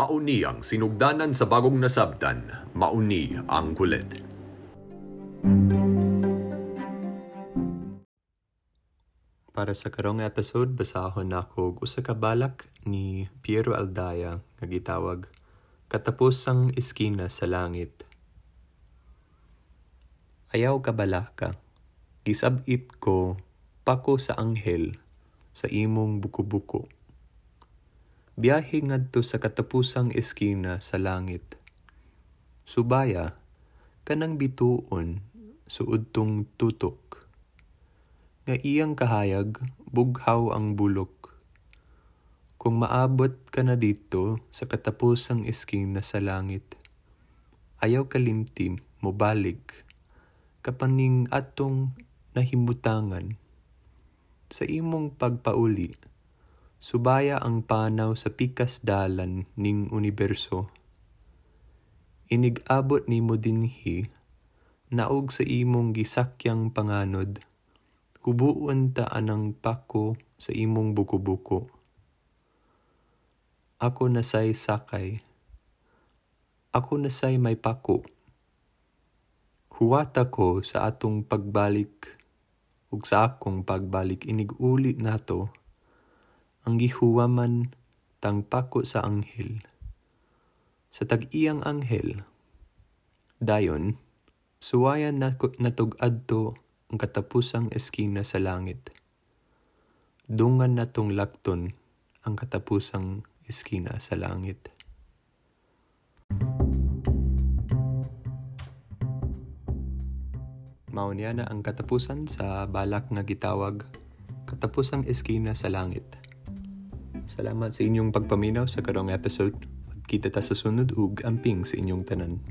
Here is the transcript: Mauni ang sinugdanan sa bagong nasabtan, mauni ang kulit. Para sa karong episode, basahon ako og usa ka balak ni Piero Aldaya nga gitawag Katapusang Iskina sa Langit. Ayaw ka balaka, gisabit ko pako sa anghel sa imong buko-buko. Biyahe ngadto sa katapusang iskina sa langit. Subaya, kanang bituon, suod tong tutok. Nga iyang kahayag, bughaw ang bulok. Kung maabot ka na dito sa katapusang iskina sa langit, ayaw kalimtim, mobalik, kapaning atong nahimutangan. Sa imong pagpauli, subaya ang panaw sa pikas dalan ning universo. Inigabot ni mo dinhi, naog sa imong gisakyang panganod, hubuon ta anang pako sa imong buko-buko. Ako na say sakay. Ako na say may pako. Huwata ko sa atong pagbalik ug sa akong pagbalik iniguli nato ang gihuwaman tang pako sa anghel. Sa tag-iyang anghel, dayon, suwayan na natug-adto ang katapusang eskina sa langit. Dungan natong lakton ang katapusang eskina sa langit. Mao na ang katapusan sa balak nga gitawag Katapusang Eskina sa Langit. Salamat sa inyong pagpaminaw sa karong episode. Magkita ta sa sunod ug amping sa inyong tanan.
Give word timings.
Mauni 0.00 0.40
ang 0.48 0.64
sinugdanan 0.64 1.36
sa 1.36 1.44
bagong 1.44 1.76
nasabtan, 1.76 2.48
mauni 2.72 3.36
ang 3.52 3.76
kulit. 3.76 4.08
Para 9.52 9.76
sa 9.76 9.92
karong 9.92 10.24
episode, 10.24 10.72
basahon 10.72 11.36
ako 11.36 11.76
og 11.76 11.84
usa 11.84 12.00
ka 12.00 12.16
balak 12.16 12.64
ni 12.88 13.28
Piero 13.44 13.76
Aldaya 13.76 14.40
nga 14.40 14.64
gitawag 14.64 15.28
Katapusang 15.92 16.72
Iskina 16.80 17.28
sa 17.28 17.44
Langit. 17.44 18.08
Ayaw 20.56 20.80
ka 20.80 20.96
balaka, 20.96 21.60
gisabit 22.24 22.96
ko 23.04 23.36
pako 23.84 24.16
sa 24.16 24.32
anghel 24.40 24.96
sa 25.52 25.68
imong 25.68 26.24
buko-buko. 26.24 26.88
Biyahe 28.40 28.80
ngadto 28.80 29.20
sa 29.20 29.36
katapusang 29.36 30.16
iskina 30.16 30.80
sa 30.80 30.96
langit. 30.96 31.60
Subaya, 32.64 33.36
kanang 34.08 34.40
bituon, 34.40 35.20
suod 35.68 36.08
tong 36.08 36.48
tutok. 36.56 37.28
Nga 38.48 38.56
iyang 38.64 38.96
kahayag, 38.96 39.60
bughaw 39.84 40.56
ang 40.56 40.72
bulok. 40.72 41.36
Kung 42.56 42.80
maabot 42.80 43.36
ka 43.52 43.60
na 43.60 43.76
dito 43.76 44.40
sa 44.48 44.64
katapusang 44.64 45.44
iskina 45.44 46.00
sa 46.00 46.24
langit, 46.24 46.80
ayaw 47.84 48.08
kalimtim, 48.08 48.80
mobalik, 49.04 49.84
kapaning 50.64 51.28
atong 51.28 51.92
nahimutangan. 52.32 53.36
Sa 54.48 54.64
imong 54.64 55.12
pagpauli, 55.12 55.92
subaya 56.80 57.36
ang 57.36 57.60
panaw 57.60 58.16
sa 58.16 58.32
pikas 58.32 58.80
dalan 58.80 59.44
ning 59.60 59.92
universo. 59.92 60.72
Inigabot 62.32 63.04
ni 63.04 63.20
mo 63.20 63.36
dinhi, 63.36 64.08
naog 64.88 65.28
sa 65.28 65.44
imong 65.44 65.92
gisakyang 65.92 66.72
panganod, 66.72 67.44
hubuon 68.24 68.96
ta 68.96 69.12
anang 69.12 69.52
pako 69.52 70.16
sa 70.40 70.56
imong 70.56 70.96
buko-buko. 70.96 71.68
Ako 73.76 74.08
na 74.08 74.24
say 74.24 74.56
sakay. 74.56 75.20
Ako 76.72 76.96
na 76.96 77.12
say 77.12 77.36
may 77.36 77.60
pako. 77.60 78.08
Huwata 79.76 80.32
ko 80.32 80.64
sa 80.64 80.88
atong 80.88 81.28
pagbalik 81.28 82.16
ug 82.88 83.04
sa 83.04 83.24
akong 83.28 83.64
pagbalik 83.68 84.24
iniguli 84.24 84.96
nato 84.96 85.59
ang 86.66 86.80
gihuwaman 86.80 87.72
tang 88.20 88.44
pako 88.44 88.84
sa 88.84 89.00
anghel. 89.04 89.64
Sa 90.90 91.06
tag-iyang 91.06 91.64
anghel, 91.64 92.26
dayon, 93.40 93.96
suwayan 94.60 95.22
na 95.22 95.36
natug-adto 95.36 96.58
ang 96.90 96.98
katapusang 96.98 97.70
eskina 97.72 98.26
sa 98.26 98.42
langit. 98.42 98.92
Dungan 100.30 100.76
natong 100.76 101.16
lakton 101.16 101.72
ang 102.26 102.34
katapusang 102.36 103.24
eskina 103.48 103.96
sa 104.02 104.18
langit. 104.20 104.70
Mao 110.90 111.14
na 111.14 111.46
ang 111.46 111.62
katapusan 111.62 112.26
sa 112.26 112.66
balak 112.66 113.14
nga 113.14 113.22
gitawag 113.22 113.86
Katapusang 114.50 115.06
Eskina 115.06 115.54
sa 115.54 115.70
Langit. 115.70 116.02
Salamat 117.30 117.70
sa 117.70 117.86
inyong 117.86 118.10
pagpaminaw 118.10 118.66
sa 118.66 118.82
karong 118.82 119.14
episode. 119.14 119.54
Magkita 119.86 120.34
ta 120.34 120.42
sa 120.42 120.50
sunod 120.50 120.98
ug 120.98 121.22
amping 121.22 121.62
sa 121.62 121.78
inyong 121.78 122.02
tanan. 122.02 122.42